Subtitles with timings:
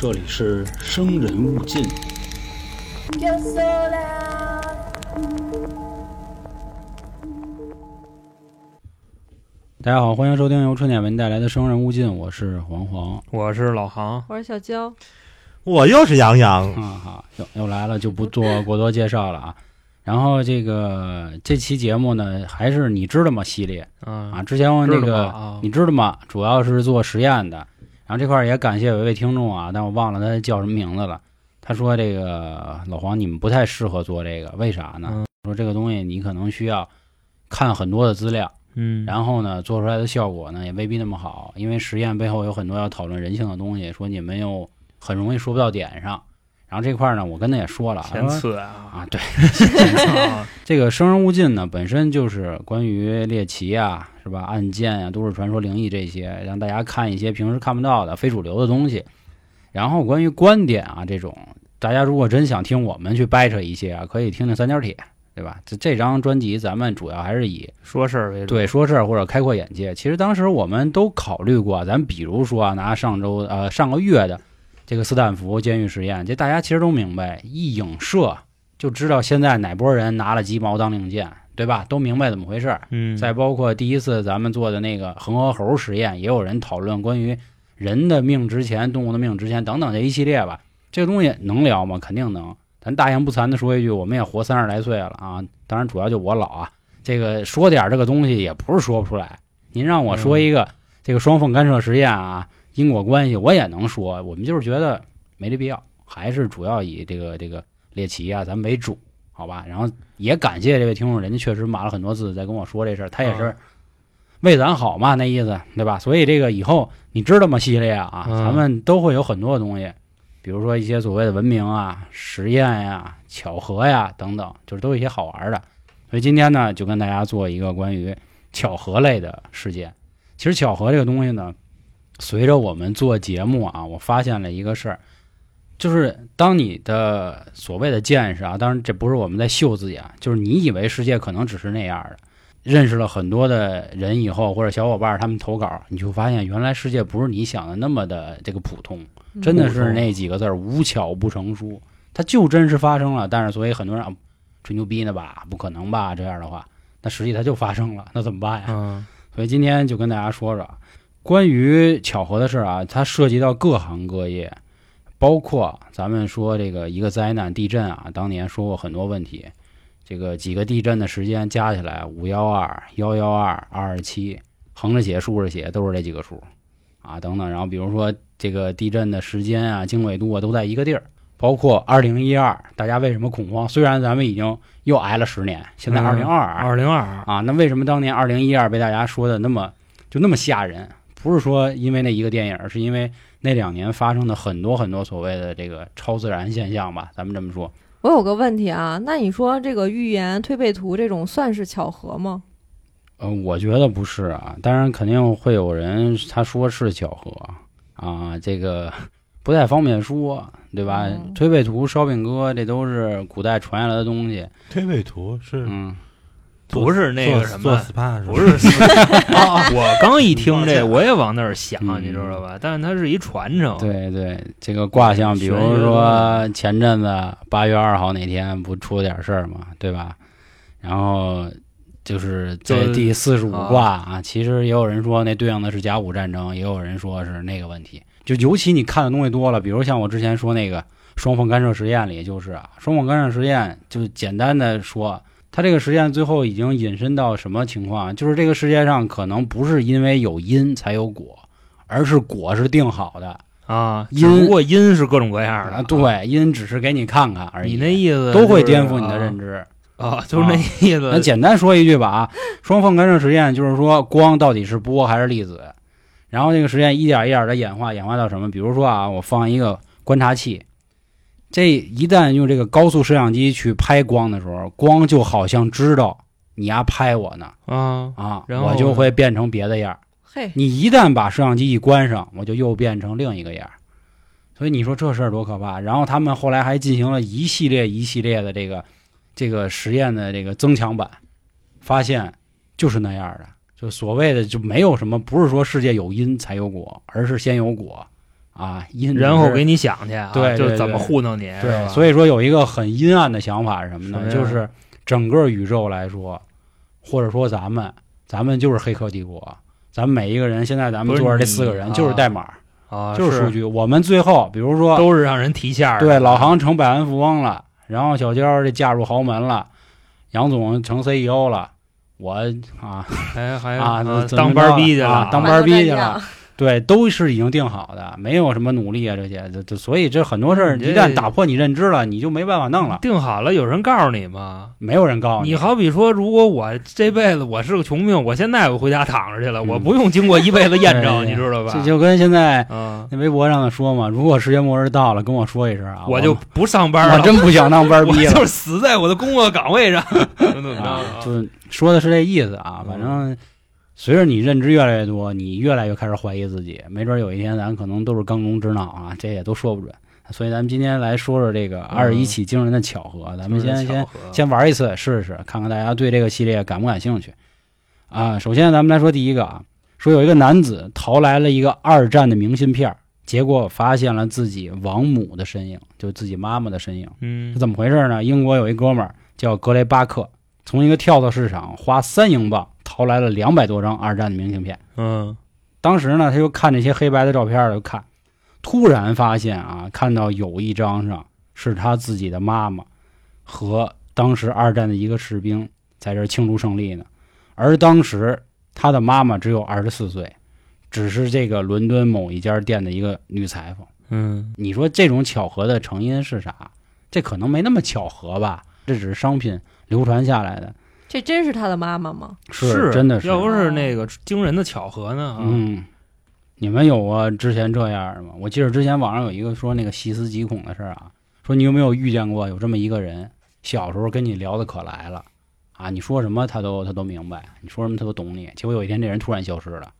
[0.00, 1.82] 这里是生人勿近。
[3.18, 4.62] Yo sola.
[9.82, 13.20] 大家好，欢迎收听由春点为您带来的《生人勿近》，我是黄黄。
[13.32, 14.94] 我是老航，我是小娇，
[15.64, 19.56] 我又是杨洋，啊好，又又来了，就不做过多介绍了啊。
[20.04, 24.30] 然后这个这期节目呢，还是你知道吗系列啊？
[24.32, 26.16] 啊，之前我那个你知道吗？
[26.28, 27.66] 主要是做实验的。
[28.08, 31.20] 然后这块儿也感谢有一位听众啊，但我忘了他叫什么名字了。
[31.60, 35.08] 他说：“这个老黄，你们不太适合做这个，为啥呢？
[35.12, 36.86] 嗯说这个东西你可能需要
[37.48, 44.68] 看很多的资料，嗯，然后呢，做出来的效果呢也未必那么好，因为实验背后有很多要讨论人性的东西，说你们又
[44.98, 46.22] 很容易说不到点上。
[46.68, 48.02] 然后这块儿呢，我跟他也说了，
[48.56, 49.18] 啊，啊，对，
[50.28, 54.42] 啊这个生人勿近呢，本身就是关于猎奇啊，是吧？
[54.42, 59.02] 案件啊，都市传说、灵异这些，让大家看一些平时看不到的非主流的东西。
[59.72, 61.36] 然后关于观点啊这种，
[61.78, 64.96] 大家如果真想听我们去掰扯一些啊，可以听听三角铁，
[65.34, 65.58] 对吧？
[65.64, 69.94] 这这张专辑咱们主要还是以说事儿为主，对说事儿或者开阔眼界。
[69.94, 74.40] 其实当时我们都考虑过，咱比如说啊，拿上周呃上个月的
[74.84, 78.36] 这个斯坦福监狱实验，这大家其实都明白，一影射
[78.78, 81.84] 就知道现在哪波人拿了鸡毛当令箭，对吧？
[81.88, 82.86] 都明白怎么回事儿。
[82.90, 87.36] 嗯，再包括第一次咱们做的那个恒河猴实验，也有人讨论关于
[87.74, 90.60] 人的命值钱、动物的命值钱等等这一系列吧。
[90.92, 91.98] 这个东西能聊吗？
[91.98, 92.54] 肯定能。
[92.80, 96.70] 咱大言不惭的说一句，我们也活三十来岁了啊，当然主要就我老啊。
[97.02, 99.40] 这个说点这个东西也不是说不出来。
[99.72, 100.68] 您让我说一个、
[101.02, 105.02] 这个双缝干涉实验啊，因果关系我也能说，我们就是觉得
[105.36, 107.64] 没这必要，还是主要以这个这个
[107.94, 108.96] 猎奇啊咱们为主，
[109.38, 109.64] 好吧？
[109.68, 113.56] 然后也感谢这位听众，人家确实码了很多字在跟我说这事儿，他也是啊
[114.40, 115.96] 为咱好嘛，那意思对吧？
[116.00, 117.56] 所以这个以后你知道吗？
[117.56, 119.92] 系列啊，嗯咱们都会有很多的东西，
[120.42, 125.62] 比如说一些所谓的文明啊、实验呀、巧合呀等等，就是都有一些好玩的。
[126.10, 128.16] 所以今天呢，就跟大家做一个关于
[128.52, 129.94] 巧合类的事件。
[130.36, 131.54] 其实巧合这个东西呢，
[132.18, 134.98] 随着我们做节目啊，我发现了一个事儿，
[135.78, 142.16] 就是当你的所谓的见识啊，当然这不是我们在秀自己啊，就是你以为世界可能只是那样的，
[142.64, 148.98] 认识了很多的人以后，或者小伙伴儿他们投稿，你就发现原来世界不是你想的那么的这个普通，
[149.40, 151.80] 真的是那几个字儿无巧不成书，
[152.12, 153.28] 它就真实发生了。
[153.28, 154.12] 但是所以很多人啊
[154.64, 156.66] 吹牛逼呢吧，不可能吧这样的话，
[157.02, 158.66] 那实际它就发生了，那怎么办呀？
[158.70, 160.76] 嗯所以今天就跟大家说说啊
[161.22, 164.52] 关于巧合的事儿啊，它涉及到各行各业，
[165.18, 169.44] 包括咱们说这个一个灾难地震啊，当年说过很多问题，
[170.04, 174.38] 这个几个地震的时间加起来五幺二、幺幺二、二二七，
[174.72, 176.40] 横着写、竖着写都是这几个数
[177.02, 177.50] 啊，等等。
[177.50, 181.02] 然后比如说这个地震的时间啊、经纬度啊都在一个地儿，
[181.36, 183.68] 包括二零一二，大家为什么恐慌？
[183.68, 189.72] 虽然咱们已经又挨了十年，现在二零二二二零二，啊，那为什么当年二零一二被大家说的那么
[190.10, 190.88] 就那么吓人？
[191.20, 197.72] 不是说因为那一个电影，是因为那两年发生的很多很多所谓的这个超自然现象吧，咱们这么说。
[198.00, 202.42] 我有个问题啊，那你说这个预言、推背图这种算是巧合吗？
[203.18, 207.32] 呃，我觉得不是啊，当然肯定会有人他说是巧合
[207.94, 208.92] 啊，这个
[209.42, 211.06] 不太方便说，对吧？
[211.08, 214.46] 嗯推背图、烧饼哥，这都是古代传下来的东西。
[214.70, 215.96] 推背图是嗯，
[216.68, 218.68] 不是那个什做么，SPA 是不是
[219.34, 222.58] 啊， 我刚一听这，我也往那儿想，嗯你知道吧？
[222.60, 227.08] 但是它是一传承，对对，这个卦象，比如说前阵子
[227.48, 230.14] 八月二号那天不出了点事儿嘛，对吧？
[230.80, 231.46] 然后
[232.04, 238.02] 就是在第四十五啊卦啊，其实也有人说那对应的是甲午战争，也有人说是那个问题。
[238.24, 240.84] 就尤其你看的东西多了，比如像我之前说那个
[241.16, 245.20] 双缝干涉实验里，就是啊，双缝干涉实验，就简单的说，
[245.58, 248.14] 它这个实验最后已经引申到什么情况？
[248.14, 251.36] 就是这个世界上可能不是因为有因才有果，
[251.88, 253.36] 而是果是定好的。
[253.66, 257.72] 啊，因只不过因是各种各样的啊，，对，因只是给你看看而已。
[257.72, 259.64] 你那意思都会颠覆你的认知。
[259.96, 261.10] 啊，就是那意思。
[261.12, 262.30] 那简单说一句吧啊，
[262.62, 265.60] 双缝干涉实验就是说光到底是波还是粒子，
[266.28, 268.48] 然后这个实验一点一点的演化，演化到什么？
[268.48, 270.62] 比如说啊，我放一个观察器，
[271.50, 276.24] 这一旦用这个高速摄像机去拍光的时候，光就好像知道
[276.54, 279.98] 你丫拍我呢啊，啊，然后我就会变成别的样儿。
[280.22, 283.72] 嘿，你一旦把摄像机一关上，我就又变成另一个样儿。
[284.56, 285.80] 所以你说这事儿多可怕？
[285.80, 288.84] 然后他们后来还进行了一系列一系列的这个
[289.34, 291.08] 这个实验的这个增强版，
[291.80, 292.30] 发现
[292.76, 298.06] 就是那样的，就所谓的就没有什么，不是说世界有因才有果，而是先有果
[298.58, 304.28] 啊，阴然后给你想去啊，对对就怎么糊弄你，对，以所以说有一个很阴暗的想法是什么呢？
[304.30, 304.68] 就是
[305.06, 306.42] 整个宇宙来说，
[307.00, 307.92] 或者说咱们，
[308.26, 309.56] 咱们就是黑客帝国，
[309.92, 312.44] 咱们每一个人，现在咱们坐着这四个人啊就是代码，
[312.88, 313.62] 啊，就是数据。
[313.62, 316.00] 我们最后，比如说，都是让人提线儿。
[316.00, 319.68] 对老杭成百万富翁了，然后小娇这嫁入豪门了，
[320.32, 321.70] 杨总成 CEO 了，
[322.16, 322.34] 我
[322.80, 324.04] 啊还还啊
[324.36, 326.20] 当班儿逼去了，啊当班逼去了，
[326.58, 334.70] 对，都是已经定好的，没有什么努力啊这些，这这所以这很多事儿一旦打破你认知了，你就没办法弄了，定好了，有人告诉你吗？
[334.78, 341.70] 没有人告诉你你好比说，如果我这辈子我是个穷命，我现在我回家躺着去了，嗯我不用经过一辈子验证， 你知道吧？
[341.72, 350.02] 这就跟现在啊，那微博上的说嘛，如果世界末日到了，跟我说一声啊，我就不上班了，我真不想当班逼了 就是死在我的工作岗位上。
[350.02, 350.28] 啊
[350.82, 352.82] 啊，就说的是这意思啊。
[352.84, 353.36] 反正
[354.00, 359.92] 随着你认知越来越多，你越来越开始怀疑自己，没准有一天咱可能都是缸中之脑啊，这也都说不准。
[360.30, 367.34] 所以咱们今天来说说这个二十一起惊人的巧合，咱们先先先玩一次试试，看看大家对这个系列感不感兴趣
[368.08, 368.38] 啊。
[368.38, 369.60] 首先咱们来说第一个啊，
[369.98, 372.94] 说有一个男子淘来了一个二战的明信片，
[373.26, 377.08] 结果发现了自己亡母的身影，就自己妈妈的身影。
[377.20, 378.22] 嗯是怎么回事呢？
[378.22, 380.30] 英国有一哥们儿叫格雷巴克，
[380.64, 384.78] 从一个跳蚤市场花三英镑淘来了两百多张二战的明信片。
[384.96, 385.36] 嗯
[385.82, 388.02] 当时呢，他就看这些黑白的照片儿，就看，
[388.62, 392.82] 突然发现啊，看到有一张上是他自己的妈妈
[393.44, 395.68] 和当时二战的一个士兵
[395.98, 397.04] 在这庆祝胜利呢，
[397.54, 398.42] 而当时
[398.74, 400.34] 他的妈妈只有二十四岁，
[400.90, 403.86] 只是这个伦敦某一家店的一个女裁缝。
[404.08, 406.70] 嗯你说这种巧合的成因是啥？
[407.10, 408.62] 这可能没那么巧合吧？
[408.86, 410.74] 这只是商品流传下来的，
[411.08, 412.36] 这真是他的妈妈吗？
[412.50, 413.26] 是真的是。
[413.26, 415.36] 要不是那个惊人的巧合呢？
[415.38, 415.82] 啊，嗯，
[416.56, 418.34] 你们有过之前这样的吗？
[418.38, 421.10] 我记得之前网上有一个说那个细思极恐的事儿啊，
[421.42, 423.30] 说你有没有遇见过有这么一个人，
[423.62, 425.24] 小时候跟你聊的可来了
[425.72, 429.90] 啊，你说什么他都他都明白，你说什么他都懂你，结果有一天这人突然消失了，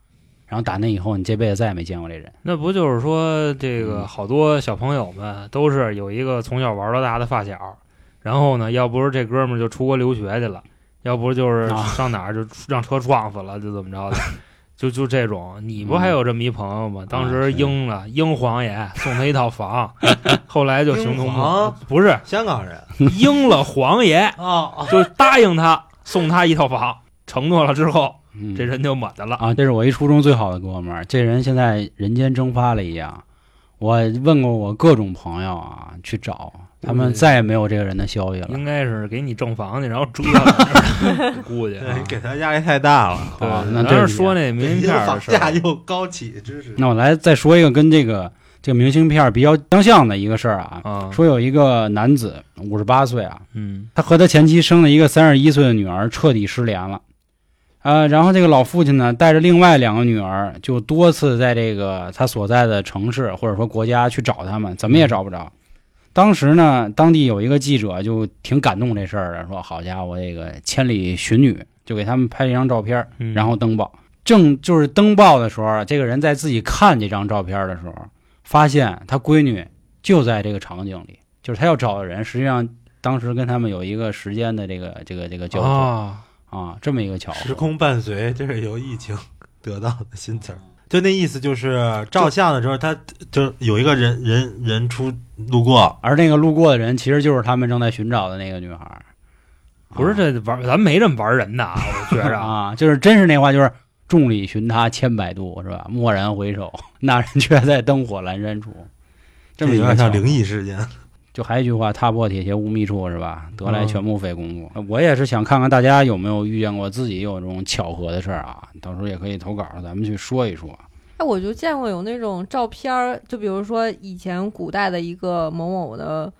[0.46, 2.31] 然后打那以后你这辈子再也没见过这人。
[2.43, 7.78] 那不就是说，这个嗯好多小朋友们都是有一个从小玩到大的发小，
[8.20, 10.62] 然后呢，要不是这哥们儿就出国留学去了，
[11.08, 14.16] 要不就是啊上哪儿就让车撞死了，就怎么着的，
[14.76, 15.56] 就就这种。
[15.62, 17.05] 你不还有这么一朋友吗？
[17.08, 19.90] 当时英了，英皇爷送他一套房，
[20.46, 22.78] 后来就形同英皇不是香港人
[23.19, 29.37] 应了皇爷， 啊，就答应他送他一套房，承诺了之后，嗯，这人就没的了。
[29.37, 33.25] 啊，这是我一初中最好的哥们儿，这人现在人间蒸发了一样。
[33.78, 38.49] 我问过我各种朋友啊，去找他们，再也没有这个人的消息了。
[38.53, 41.85] 应该是给你正房去，然后折了， 估计啊。
[42.09, 43.19] 给他压力太大了。
[43.39, 46.75] 对啊，那咱这是说那明信片儿房的事儿价又高起，真是。
[46.77, 48.31] 那我来再说一个跟这个
[48.63, 50.81] 这个明信片比较相像的一个事儿啊。
[50.85, 57.01] 啊，说有一个男子五十八岁啊，嗯他和他前妻生了一个三十一岁的女儿，彻底失联了。
[57.83, 65.51] 呃，然后这个老父亲呢，带着另外两个女儿，就多次在这个他所在的城市或者说国家去找他们，怎么也找不着。
[66.19, 73.97] 当时呢，当地有一个记者就挺感动这事儿的，说：“好家伙，这个千里寻女，就给他们拍了一张照片，嗯然后登报。
[74.25, 77.94] 正就是登报的时候，这个人在自己看这张照片的时候，
[78.43, 79.65] 发现他闺女
[80.03, 82.69] 就在这个场景里，就是他要找的人，实际上
[83.01, 87.39] 当时跟他们有一个时间的这个这个这个交错啊啊，这么一个巧合。
[87.39, 89.17] 时空伴随，这是由疫情
[89.63, 90.58] 得到的新词儿。
[90.89, 92.97] 就那意思，就是照相的时候，他
[93.31, 95.13] 就有一个人人人出
[95.49, 99.03] 路过，而那个路过的人，其实就是他们正在寻找的那个女孩儿。
[99.95, 101.75] 不是这玩，咱没这么玩人的啊，
[102.11, 102.39] 我觉着。
[102.39, 103.71] 啊，就是真是那话，就是
[104.07, 105.87] 众里寻他千百度，是吧？
[105.91, 108.75] 蓦然回首，那人却在灯火阑珊处。
[109.57, 110.79] 这么有点像灵异事件。
[111.39, 113.47] 就还一句话，踏破铁鞋无觅处，是吧？
[113.57, 114.69] 得来全不费工夫。
[114.89, 120.69] 我也是想看看大家有没有遇见过自己有这种巧合的事儿啊，到时候也可以投稿，咱们去说一说。
[121.19, 126.33] 哎，我就见过有那种照片儿，就比如说以前古代的一个某某的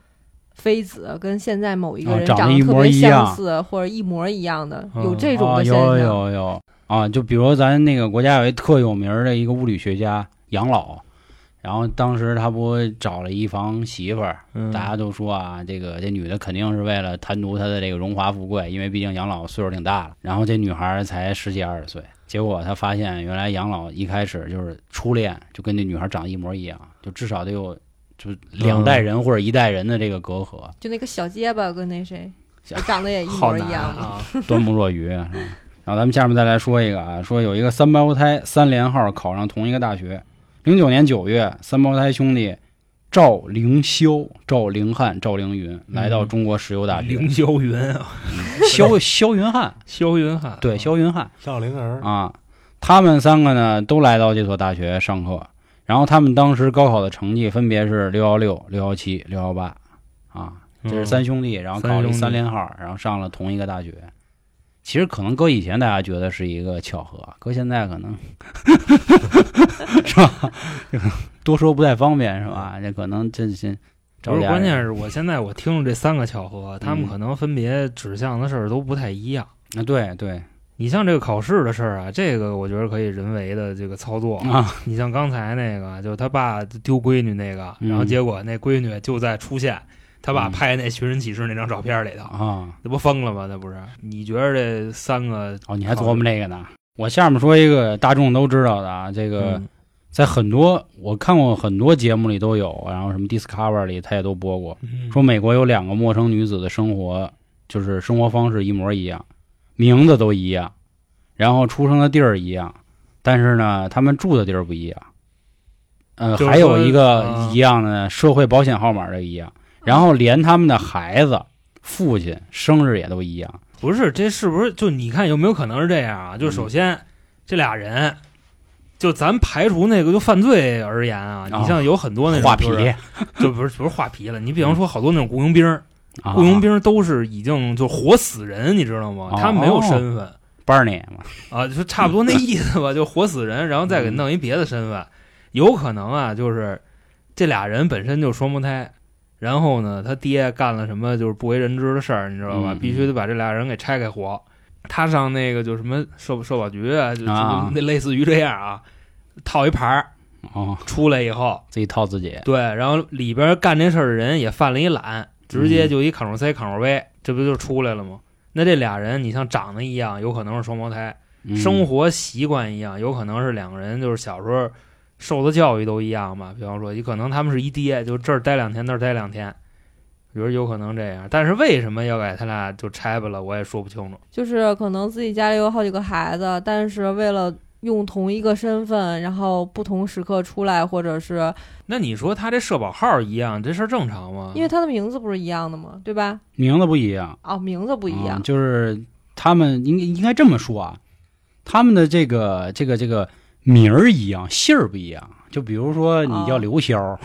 [0.55, 5.97] 妃子，跟现在某一个人啊长得特别相似，或者一模一样的，嗯有这种啊，的现象。
[5.97, 10.99] 有有有啊，就比如咱那个国家有一特有名儿的一个物理学家杨老，
[11.61, 14.71] 然后当时他不找了一房媳妇儿，嗯。
[14.73, 27.77] 大家都说啊，这个这女的肯定是为了贪图他的这个荣华富贵，因为毕竟养老岁数挺大了，然后这女孩儿才十几二十岁，结果他发现原来养老一开始就是初恋，就跟那女孩长得一模一样，就至少得有
[28.17, 32.31] 就两代人或者一代人的这个隔阂，就那个小结巴跟那谁
[32.63, 33.83] 小长得也一模一样。
[33.83, 35.09] 啊，端木若愚。
[35.09, 40.23] 然后咱们下面再来说一个啊，说有一个三胞胎三连号考上同一个大学，
[40.69, 42.55] 零九年九月，三胞胎兄弟
[43.11, 47.09] 赵凌霄、赵凌汉、赵凌云来到中国石油大学。
[47.09, 48.07] 凌霄云啊，
[48.71, 51.31] 肖肖云汉，霄云汉，对，霄云汉。
[51.41, 52.35] 小灵儿，啊，
[52.83, 55.43] 他们三个呢都来到这所大学上课。
[55.87, 59.75] 然后他们当时高考的成绩分别是六幺六、六幺七、六幺八，
[60.35, 60.53] 啊，
[60.85, 63.95] 这是三兄弟，然后考了三连号，然后上了同一个大学。
[64.89, 68.17] 其实可能搁以前大家觉得是一个巧合， 搁现在可能
[70.03, 70.51] 是吧？
[71.45, 72.79] 多说不太方便是吧？
[72.81, 73.77] 这可能这这
[74.23, 79.47] 不是，关键是我现在我听了这三个巧合，他们嗯可能分别指向的事儿都不太一样。
[79.77, 80.43] 啊，对对
[80.77, 84.39] 你像这个考试的事儿啊，这个我觉得可以人为的这个操作。
[84.39, 89.79] 啊，你像刚才那个，就他爸丢闺女那个，嗯然后结果那闺女就在出现
[90.29, 93.47] 他爸嗯拍那寻人启事那张照片里头，啊，那不疯了吗？
[93.49, 93.77] 那不是？
[94.03, 96.67] 你觉得这三个哦，你还琢磨这个呢？
[96.97, 99.53] 我下面说一个大众都知道的啊，这个。
[99.53, 99.69] 嗯
[100.11, 107.31] 在很多我看过很多节目里都有，然后什么 Discover 里他也都播过，嗯说美国有两个陌生女子的生活，
[107.69, 109.25] 就是生活方式一模一样，
[109.77, 110.73] 名字都一样，
[111.37, 112.75] 然后出生的地儿一样，
[113.23, 115.01] 但是呢，他们住的地儿不一样。
[116.17, 119.53] 呃，就是说还有一个啊一样的呢，社会保险号码的一样，
[119.89, 121.43] 然后连他们的孩子、
[121.81, 123.61] 父亲生日也都一样。
[123.81, 126.37] 不是，这是不是就你看有没有可能是这样啊？
[126.37, 127.01] 就首先、
[127.47, 128.15] 这俩人，
[128.99, 131.59] 就咱排除那个就犯罪而言啊，啊。
[131.59, 132.67] 你像有很多那种画皮。
[133.41, 135.81] 就不是不是画皮了，你比方说好多那种雇佣兵
[136.23, 139.31] 雇佣兵都是已经就活死人，你知道吗？
[139.33, 140.31] 哦他们没有身份。
[141.17, 145.07] 嘛，啊，就差不多那意思吧， 就活死人，然后再给弄一别的身份，
[145.53, 146.79] 有可能啊，就是
[147.35, 148.93] 这俩人本身就双胞胎，
[149.39, 152.73] 然后呢，他爹干了什么就是不为人知的事儿，你知道吧？
[152.73, 154.41] 嗯必须得把这俩人给拆开活。
[154.85, 158.83] 他上那个就什么社社保局啊，就那类似于这样啊，
[159.45, 160.07] 套一牌儿
[160.55, 168.21] 哦，出来以后，自己套自己，对，然后里边干这事儿的人也犯了一懒，直接就一 Ctrl C Ctrl V，这不就出来了吗？
[168.55, 171.17] 那这俩人，你像长得一样，有可能是双胞胎。
[171.45, 174.69] 嗯生活习惯一样，有可能是两个人就是小时候
[175.19, 176.55] 受的教育都一样嘛。
[176.57, 179.55] 比方说，你可能他们是一爹，就这儿待两天，那儿待两天，
[180.33, 181.27] 比如有可能这样。
[181.31, 184.19] 但是为什么要给他俩就拆吧了，我也说不清楚。
[184.31, 191.53] 就是可能自己家里有好几个孩子，但是为了用同一个身份，然后不同时刻出来，或者是
[191.87, 194.53] 那你说他这社保号一样，这事儿正常吗？
[194.55, 196.01] 因为他的名字不是一样的吗？
[196.05, 196.41] 对吧？
[196.57, 197.39] 名字不一样。
[197.43, 199.01] 哦，名字不一样嗯，就是
[199.37, 200.99] 他们应该应该这么说啊，
[201.65, 203.29] 他们的这个这个这个
[203.69, 205.23] 名儿一样，姓儿不一样。
[205.51, 207.17] 就比如说你叫哦刘潇，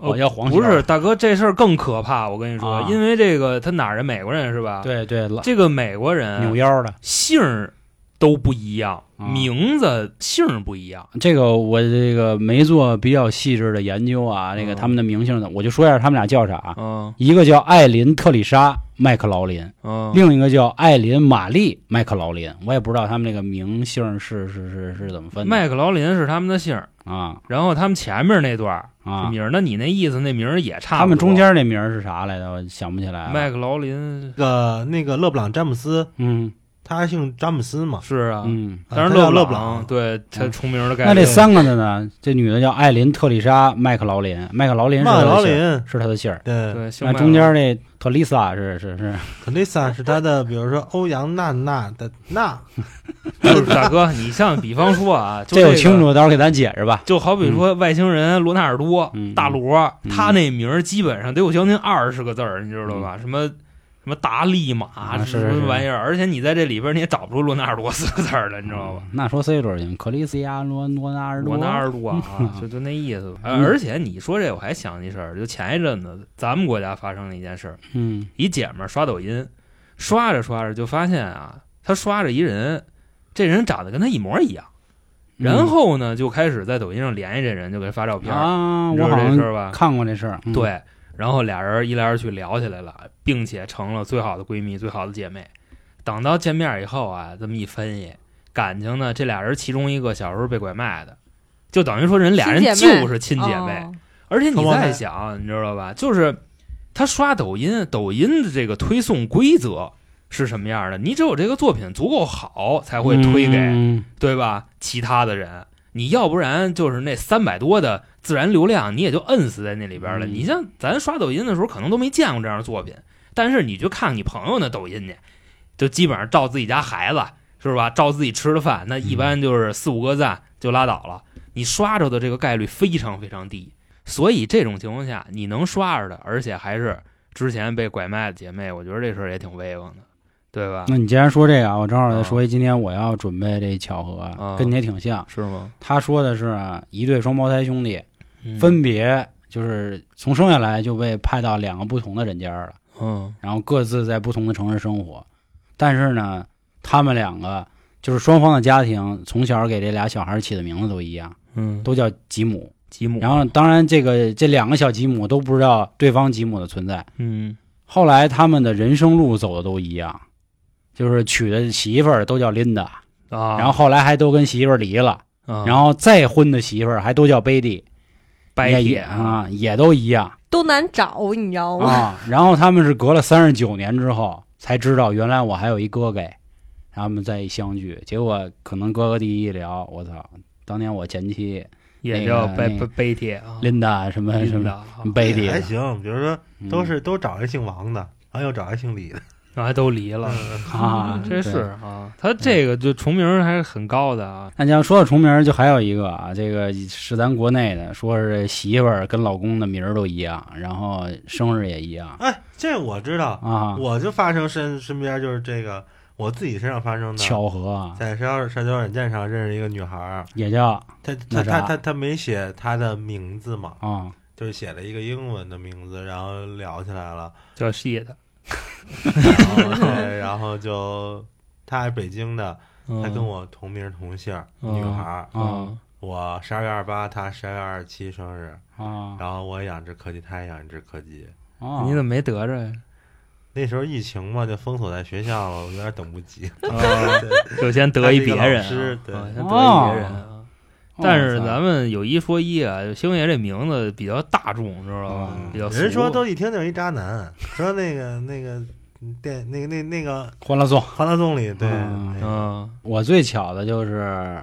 [0.00, 2.28] 我叫黄潇，不是大哥，这事儿更可怕。
[2.28, 4.04] 我跟你说，啊因为这个他哪儿人？
[4.04, 6.94] 美国人是吧？，对对，这个美国人扭腰的。
[7.00, 7.74] 姓儿
[8.18, 11.08] 都不一样，啊名字姓儿不一样。
[11.20, 16.74] 这个我这个没做比较细致的研究啊，这个嗯他们的名姓呢，我就说一下他们俩叫啥。
[16.76, 22.52] 嗯一个叫艾琳特丽莎麦克劳林，嗯，另一个叫艾琳玛丽麦克劳林。
[22.66, 25.48] 我也不知道他们那个名姓是是是是怎么分的。
[25.48, 30.98] 麦克劳林是他们的姓，啊然后他们前面那段儿啊，名儿，那你那意思那名儿也差不多。
[30.98, 32.50] 他们中间那名儿是啥来着？
[32.50, 33.30] 我想不起来了。
[33.32, 36.52] 麦克劳林那个那个勒布朗詹姆斯，嗯
[36.88, 41.10] 他姓詹姆斯嘛，是啊，嗯，但是勒勒布布朗对他嗯出名的概率。
[41.10, 42.08] 那这三个的呢？
[42.22, 46.40] 这女的叫艾琳特丽莎麦克劳林，麦克劳林是麦克劳她的姓儿，林，是她的姓儿。
[46.42, 49.12] 对，对，那中间那特丽莎是是是，
[49.44, 52.58] 特丽莎是他的，比如说欧阳娜娜的娜，
[53.42, 55.98] 就是大哥，你像比方说啊，这有清。
[55.98, 57.02] 楚，到时候给咱解释吧。
[57.04, 63.18] 就好比说外星人罗纳尔多、嗯大罗，嗯他那名儿基本上得有将近二十个字儿，你知道吧？
[63.20, 63.50] 什么
[64.04, 69.02] 什么达利马、什么玩意儿，而且你在这里边你也找不出罗纳尔多四个字儿了，你知道吧？
[69.04, 71.56] 嗯那说 C 准行，克里斯亚罗罗纳尔多。
[71.56, 72.22] 罗纳尔多啊，
[72.60, 73.34] 就就那意思。
[73.42, 79.46] 嗯而且你说这，我还想起一事儿，就前一阵子咱们国家发生了一件事儿，嗯一姐们儿刷抖音，
[79.96, 82.84] 刷着刷着就发现啊，她刷着一人，
[83.34, 84.64] 这人长得跟她一模一样，
[85.36, 89.70] 然后呢就开始在抖音上联系这人，就给他发照片，啊，我好像这事吧？
[89.72, 90.40] 看过这事儿。
[90.46, 90.80] 嗯，对，
[91.18, 95.46] 然后俩人一来二去聊起来了，并且成了最好的闺蜜、最好的姐妹。
[96.04, 98.14] 等到见面以后啊，这么一分析，
[98.52, 101.18] 感情呢，这俩人其中一个小时候被拐卖的，
[101.72, 103.72] 就等于说人俩人就是亲姐妹。
[103.82, 103.92] 哦
[104.30, 105.94] 而且你再想，你知道吧？
[105.94, 106.42] 就是
[106.92, 109.92] 他刷抖音，抖音的这个推送规则
[110.28, 110.98] 是什么样的？
[110.98, 114.66] 你只有这个作品足够好，才会推给、嗯对吧？
[114.80, 120.26] 其他的人，你要不然就是那三百多的自然流量，你也就摁死在那里边了。
[120.26, 122.94] 嗯你像咱刷抖音的时候，可能都没见过这样的作品，
[123.32, 125.16] 但是你去看你朋友那抖音去，
[125.78, 127.22] 就基本上照自己家孩子
[127.58, 127.88] 是吧？
[127.88, 131.22] 照自己吃的饭，那一般就是四五个赞就拉倒了。
[131.54, 133.72] 你刷着的这个概率非常非常低。
[134.04, 137.00] 所以这种情况下，你能刷着的，而且还是
[137.32, 140.02] 之前被拐卖的姐妹，我觉得这事儿也挺威风的，
[140.50, 140.84] 对吧？
[140.88, 145.26] 那你既然说这个啊，我正好再说一，今天我要准备这巧合，啊跟你也挺像。
[145.28, 145.70] 是吗？
[145.80, 148.04] 他说的是啊一对双胞胎兄弟，嗯
[148.58, 153.34] 分别就是从生下来就被派到两个不同的人家了，嗯。
[153.40, 155.24] 然后各自在不同的城市生活。
[155.76, 156.44] 但是呢，
[156.82, 157.66] 他们两个
[158.02, 162.72] 就是双方的家庭从小给这俩小孩起的名字都一样，嗯，都叫吉姆。
[162.90, 167.04] 吉姆，然后当然这个这两个小吉姆都不知道对方吉姆的存在。
[167.18, 167.56] 嗯。
[167.84, 170.20] 后来他们的人生路走的都一样，
[170.94, 175.64] 就是娶的媳妇儿都叫琳达，啊，然后后来还都跟媳妇儿离了，啊。
[175.66, 177.84] 然后再婚的媳妇儿还都叫贝蒂，也
[178.58, 180.30] 白铁啊，也都一样。
[180.50, 181.90] 都难找，你知道吗？
[181.90, 182.20] 啊。
[182.28, 186.20] 然后他们是隔了三十九年之后才知道，原来我还有一哥哥，
[186.92, 190.28] 他们再一相聚，结果可能哥哥弟一聊，我操，
[190.64, 191.64] 当年我前妻
[192.00, 194.84] 也叫白白白铁啊，琳达什么什么琳达啊。
[195.14, 196.68] 贝蒂还行，比如说嗯。
[196.68, 198.00] 都是都找一姓王的，
[198.32, 199.20] 然后又找一姓李的，
[199.58, 200.30] 然后还都离了，
[200.72, 212.16] 啊，这是啊，他这个就重名还是很高的啊，那你要说到重名，就还有一个啊，这个是咱国内的，说是媳妇儿跟老公的名儿都一样，然后生日也一样。
[212.20, 215.84] 哎，这我知道，啊，我就发生身身边就是这个
[216.14, 224.06] 我自己身上发生的，巧合啊，在社交社交软件上认识一个女孩儿，也叫她她她她她没写她的名字嘛，啊。
[224.36, 228.06] 就是写了一个英文的名字，然后聊起来了，叫 shit，
[229.04, 231.24] 然后对，然后就
[231.66, 241.26] 她是北京的，嗯她跟我同名同姓，嗯女孩儿，嗯我十二月二十八，她十二月二十七生日，啊然后我养只柯基，她也养一只柯基。
[241.60, 241.82] 啊！
[241.84, 242.72] 你怎么没得着呀？
[243.54, 246.46] 那时候疫情嘛，就封锁在学校了，我有点等不及。
[246.62, 246.78] 啊，
[247.60, 248.62] 就先得一别人
[249.04, 250.12] 对先得哦一别人
[251.00, 255.36] 但是咱们有一说一啊，星爷这名字比较大众，知道吧？
[255.38, 255.50] 嗯。
[255.52, 258.60] 比较人说都一听就是一渣男， 说那个那个
[259.22, 262.14] 电那个那那个《欢乐颂，欢乐颂》里，对，嗯。
[262.14, 262.70] 那个嗯。
[262.82, 264.42] 我最巧的就是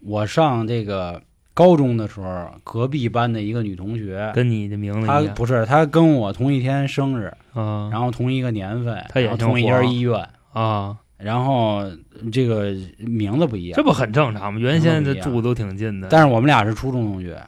[0.00, 1.20] 我上这个
[1.52, 7.88] 高中的时候，隔壁班的一个女同学，跟你的名字她不是她跟我同一天生日，啊。
[7.90, 11.82] 然后同一个年份，她也同一家医院，啊，然后
[12.32, 14.60] 这个名字不一样，这不很正常吗？
[14.60, 17.40] 原先这住都挺近的，但是我们俩是初中同学，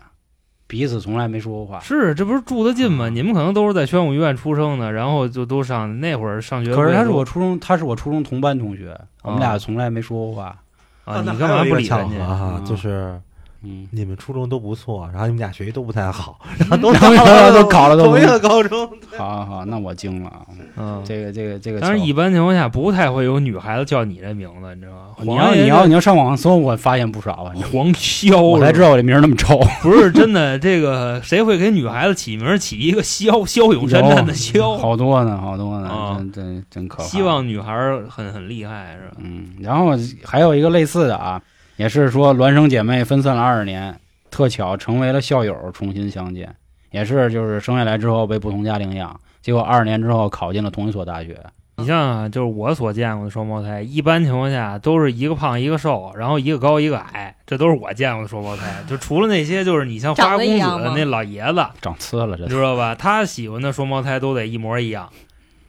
[0.67, 1.81] 彼此从来没说过话。
[1.81, 3.07] 是这不是住的近吗？
[3.07, 6.75] 啊你们可能都是在宣武医院出生的，然后就都上那会儿上学。
[6.75, 10.57] 可是他是我初中，他是我初中同班同学，我们哦俩从来没说过话。
[11.05, 12.19] 啊，你干嘛不理人家？
[12.19, 13.21] 合哈，嗯就是
[13.65, 17.17] 嗯，你们初中都不错，然后你们俩学习都不太好， 然后都然后
[17.53, 20.43] 都考了都同一个高中，好好好，那我惊了啊！
[20.77, 25.15] 嗯，这个这个这个巧，当然一般情况下不太会有女孩子叫你这名字，你知道吗？
[25.21, 27.53] 你要你要你要上网搜，我发现不少啊。
[27.73, 29.59] 黄潇，我才知道我这名儿那么臭。
[29.83, 30.59] 不是真的。
[30.59, 34.77] 这个谁会给女孩子起名起一个骁骁勇善战的骁？
[34.79, 37.05] 好多呢，好多呢，啊真真真可怕。
[37.05, 39.17] 希望女孩儿很很厉害是吧？
[39.19, 39.93] 嗯，然后
[40.25, 41.41] 还有一个类似的啊，
[41.77, 43.99] 也是说孪生姐妹分散了二十年，
[44.31, 46.55] 特巧成为了校友，重新相见，
[46.91, 51.39] 也是就是生下来之后被不同家领养，结果二十年之后考进了同一所大学。
[51.79, 58.85] 你像啊，就是我所见过的双胞胎，一般情况下都是一个胖一个瘦，然后一个高一个矮，这都是我见过的双胞胎。
[58.87, 62.95] 就除了那些，就是你像花公子的那老爷子，长呲了，这你知道吧？
[62.95, 65.09] 他喜欢的双胞胎都得一模一样。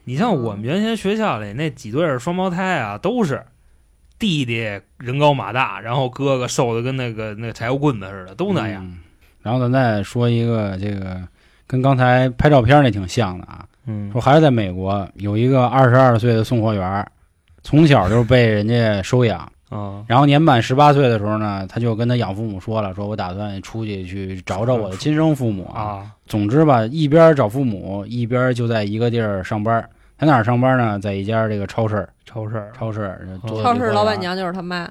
[0.03, 3.41] 你像我们原先学校里那几对双胞胎啊，都是
[4.23, 8.81] 弟弟人高马大，然后哥哥瘦的跟那个那个柴火棍子似的，都那样。
[8.85, 8.99] 嗯
[9.41, 11.21] 然后咱再说一个这个
[11.67, 17.05] 跟刚才拍照片那挺像的啊，嗯说还是在美国有一个二十二岁的送货员，
[17.61, 19.39] 从小就被人家收养。
[19.67, 25.81] 啊然后年满十八岁的时候呢，他就跟他养父母说了，说我打算出去去找找我的亲生父母啊。
[25.81, 29.89] 啊总之吧，一边找父母，一边就在一个地儿上班。
[30.17, 30.97] 在哪儿上班呢？
[30.99, 34.83] 在一家这个超市，超市超市超市老板娘娘就是他妈，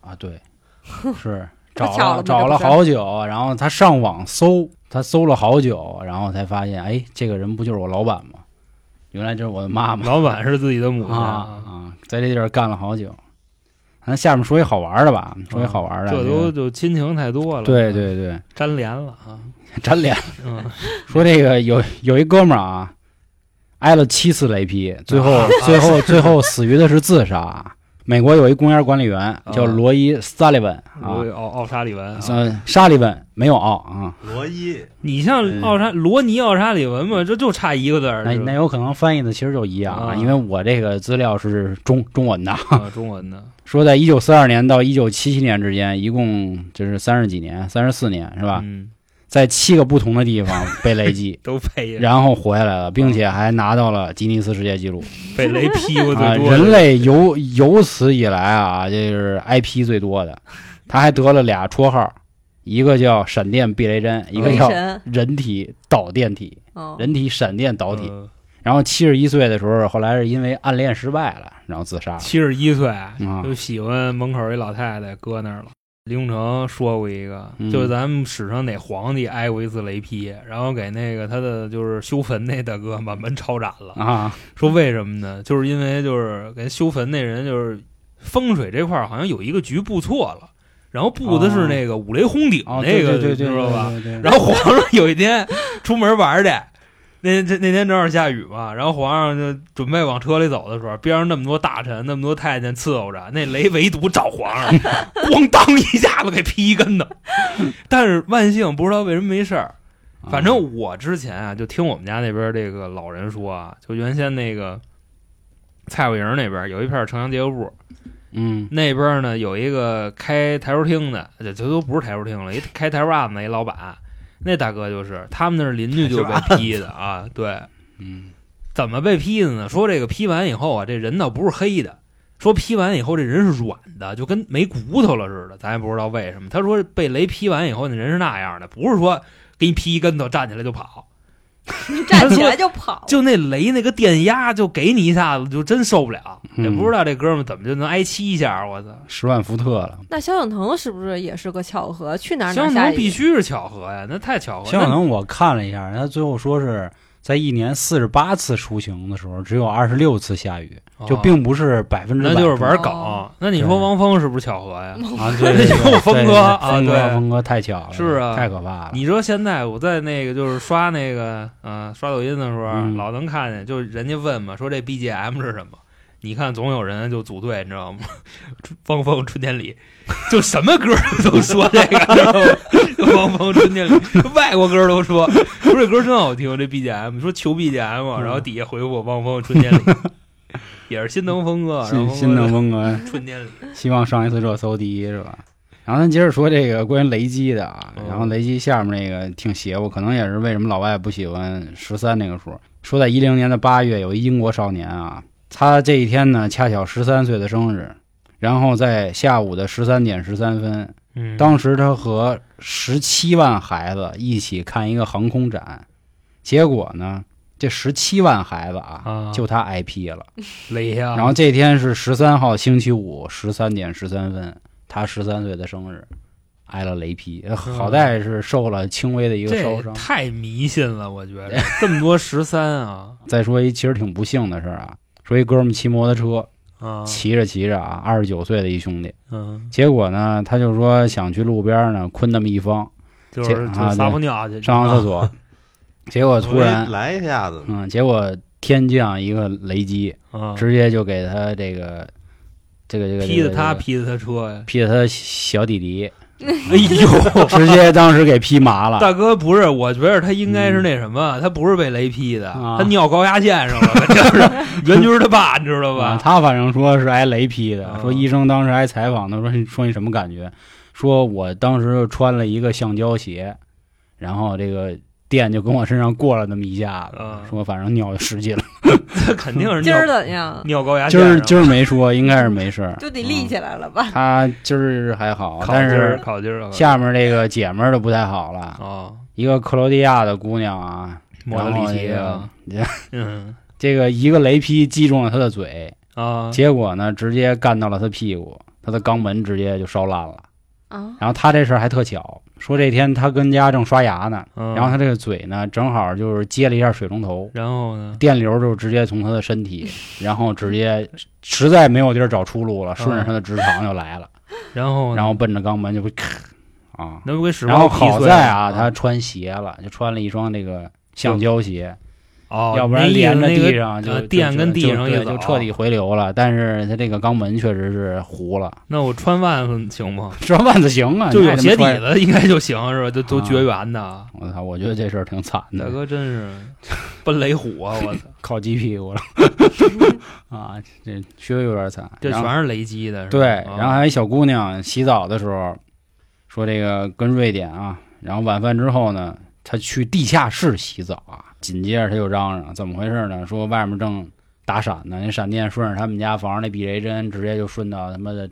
[0.00, 0.40] 啊，对，
[1.20, 8.40] 是找了找了好久，然后他上网搜，他搜了好久，然后才发现，哎，这个人不就是我老板吗？
[9.10, 13.14] 原来就是我的妈妈老板是自己的母亲啊啊，在这地儿干了好久。
[14.06, 19.38] 咱下面说一好玩的吧，说一好玩的，这都这个就亲情太多了，对对对，粘连了啊。
[19.82, 20.16] 粘连。
[20.46, 20.64] 嗯，
[21.06, 22.90] 说这个有有一哥们儿啊，
[23.78, 27.64] 挨了七次雷劈，最后、 啊最后最后死于的是自杀。
[28.04, 42.50] 美国有一公园管理员叫罗伊·萨利文啊，罗奥奥沙利文啊，呃，沙利文没有奥啊，罗伊你像奥沙罗尼奥沙利文嘛，这就差一个字儿，那那有可能翻译的其实就一样啊，啊因为我这个资料是中 中文的。
[42.50, 48.62] 啊中文的说在一九四二年到一九七七年之间，一共就是三十几年，三十四年是吧？
[48.64, 48.88] 嗯，
[49.28, 55.04] 在七个不同的地方被雷击， 都配呀，然后活下来了，并且还拿到了吉尼斯世界纪录
[55.36, 56.34] 被雷劈过啊！
[56.34, 56.56] 最多的。
[56.56, 60.36] 人类 由由此以来啊，这是挨劈最多的，
[60.88, 62.12] 他还得了俩绰号，
[62.64, 64.68] 一个叫闪电避雷针，一个叫，
[65.04, 68.08] 人体导电体，哦，人体闪电导体。
[68.10, 68.28] 嗯
[68.60, 72.18] 然后七十一岁的时候，后来是因为暗恋失败了，然后自杀了。
[72.18, 75.66] 七十一岁啊就喜欢门口一老太太搁那儿了。
[76.08, 83.92] 李永成说过一个，嗯就是咱们史上哪皇帝挨过一次雷劈，然后给那个他的就是修坟那大哥把门抄斩了。
[84.02, 85.42] 啊，说为什么呢？
[85.42, 87.78] 就是因为就是给修坟那人就是
[88.16, 90.50] 风水这块儿好像有一个局布错了，
[90.90, 93.92] 然后布的是那个五雷轰顶哦，那个，知道吧？
[94.22, 95.46] 然后皇上有一天
[95.84, 96.50] 出门玩去，
[97.28, 104.72] 那这那天正好下雨嘛，然后皇上就准备往车里走的时候，边上那么多大臣、那么多太监伺候着，那雷唯独找皇上，
[105.30, 107.06] 咣当一下子给劈一跟头。
[107.88, 109.74] 但是万幸不知道为什么没事儿。
[110.20, 114.78] 啊反正我之前啊，就听我们家那边这个老人说啊，就原先那个
[115.86, 117.72] 蔡慧营那边有一片城乡结合部，
[118.32, 123.96] 嗯那边呢有一个开台球厅的，这这都不是台球厅了，一开台球案子一老板，
[124.48, 127.60] 那大哥就是他们那儿邻居就被 劈的啊，对，
[127.98, 128.30] 嗯
[128.72, 129.68] 怎么被劈的呢？
[129.68, 131.98] 说这个劈完以后啊，这人倒不是黑的，
[132.38, 136.48] 说劈完以后这人是软的，就跟没骨头了似的，咱也不知道为什么。
[136.48, 139.20] 他说被雷劈完以后，那人是那样的，不是说
[139.58, 141.07] 给你劈一跟头站起来就跑，
[142.08, 148.88] 站起来就跑，就那雷那个电压就给你一下子就真受不了，嗯也不知道这哥们怎么就能挨七下，我操！
[149.06, 149.98] 十万伏特了。
[150.08, 152.16] 那萧敬腾是不是也是个巧合？
[152.16, 152.94] 去哪儿哪相儿下雨？
[152.94, 154.70] 同必须是巧合呀，那太巧合。
[154.70, 156.90] 萧敬腾我看了一下，他最后说是
[157.28, 160.74] 在一年四十八次出行的时候，只有二十六次下雨，
[161.06, 162.30] 就并不是百分之百。
[162.30, 163.30] 哦那就是玩哦梗。
[163.38, 164.96] 那你说汪峰是不是巧合呀？
[165.20, 168.90] 啊， 对峰哥啊对峰哥太巧了，是啊太可怕了。
[168.94, 175.76] 你说现在我在那个就是刷那个嗯刷抖音的时候，嗯老能看见，就人家问嘛，说这 BGM 是什么？
[176.20, 178.00] 你看总有人就组队，你知道吗？
[178.88, 179.76] 汪峰春天里，
[180.30, 183.14] 就什么歌都说这个，知道吗？
[183.14, 183.92] 汪峰春天里，
[184.34, 185.30] 外国歌都说，
[185.62, 189.78] 说这歌真好听，这 BGM，说求 BGM，嗯然后底下回复汪峰春天里，
[190.88, 195.38] 也是心疼峰哥，心心疼峰哥，春天里，希望上一次热搜第一是吧？
[195.84, 202.60] 然后咱接着说这个关于雷击的啊，嗯然后雷击下面那个挺邪乎，可能也是为什么老外不喜欢十三那个数。
[202.82, 207.94] 说在一零年的八月，有一英国少年啊，他这一天呢恰巧十三岁的生日，
[208.38, 215.86] 然后在下午的十三点十三分，嗯，当时他和十七万孩子一起看一个航空展，
[216.42, 217.24] 结果呢，
[217.58, 219.32] 这十七万孩子啊，啊。
[219.32, 220.24] 就他挨批了。
[220.70, 224.54] 雷呀，然后这天是十三号星期五十三点十三分，
[224.86, 226.06] 他十三岁的生日，
[226.66, 229.92] 挨了雷劈，呃好在是受了轻微的一个烧伤。
[229.94, 231.58] 太迷信了，我觉得。
[231.80, 233.10] 这么多十三啊。
[233.26, 234.94] 再说一其实挺不幸的事儿啊，
[235.28, 242.90] 说一哥们骑摩托车，啊，骑着骑着啊，二十九岁的一兄弟，嗯，结果呢，他就说想去路边呢困那么一方，
[243.30, 244.62] 就是撒泡尿去。
[244.62, 245.30] 上趟厕所，
[246.06, 252.08] 结果突然，来一下子，嗯，结果天降一个雷击，啊，直接就给他这个
[252.88, 254.64] 这个这个劈的他，劈的他车呀！
[254.66, 256.10] 劈的他小弟弟，
[256.46, 259.00] 哎呦，直接当时给劈麻了。
[259.00, 264.50] 大哥不是，我觉得他应该是那什么，他不是被雷劈的，啊他尿高压线上了， 就是
[264.86, 266.20] 袁军他爸，你知道啊，吧？
[266.22, 270.50] 他反正说是挨雷劈的，啊说医生当时还采访他说你说你什么感觉？
[270.92, 273.56] 说我当时穿了一个橡胶鞋，
[274.18, 274.96] 然后这个
[275.28, 278.62] 电就跟我身上过了那么一下子，啊说反正尿就使劲了。
[279.26, 280.60] 他 肯定是今儿尿怎样？
[280.64, 281.38] 尿高压今线今。
[281.38, 284.08] 儿今儿没说，应该是没事儿， 就得立起来了吧？
[284.12, 288.60] 他今儿还好，但是儿烤筋儿烤筋儿下面这个姐们儿就不太好了。
[288.60, 292.48] 啊，一个克罗地亚的姑娘啊，莫德里奇啊，
[293.12, 300.34] 嗯这个一个雷劈击中了她的嘴，啊，结果呢，直接干到了她屁股，她的肛门直接就烧烂了。
[300.88, 308.14] 啊，然后她这事儿还特巧，说这天他跟家正刷牙呢，嗯然后他这个嘴呢正好就是接了一下水龙头，然后呢？
[308.18, 309.90] 电流就直接从他的身体，
[310.20, 311.08] 然后直接
[311.42, 314.28] 实在没有地儿找出路了，顺着他的直肠就来了，
[314.74, 316.38] 然后呢然后奔着肛门就会咔
[316.92, 317.20] 啊。
[317.24, 321.96] 那不给使然后猫劈碎了好在啊，他穿鞋了，就穿了一双这个橡胶鞋。
[322.48, 326.32] 哦，要不然连着那个地上就电跟地上也就彻底回流了。
[326.32, 330.32] 但是它这个肛门确实是糊了，那我穿袜子行吗？
[330.40, 331.84] 穿袜子行啊， 就有鞋底。
[331.98, 333.10] 子应该就行是吧？
[333.10, 334.26] 都都啊绝缘的。
[334.32, 336.48] 我操，我觉得这事儿挺惨的，大哥真是
[337.22, 337.96] 奔雷虎啊！
[338.04, 339.20] 我操，靠鸡屁股了
[340.48, 340.76] 啊！
[341.04, 342.10] 这确实有点惨。
[342.20, 343.26] 这全是雷击的。
[343.26, 345.76] 对，啊然后还有一小姑娘洗澡的时候
[346.48, 353.46] 说这个跟瑞典啊，然后晚饭之后呢，她去地下室洗澡啊，紧接着他就嚷嚷怎么回事呢？
[353.46, 354.28] 说外面正
[354.64, 358.48] 打闪呢，那闪电顺着他们家房上那避雷针直接就顺到他妈的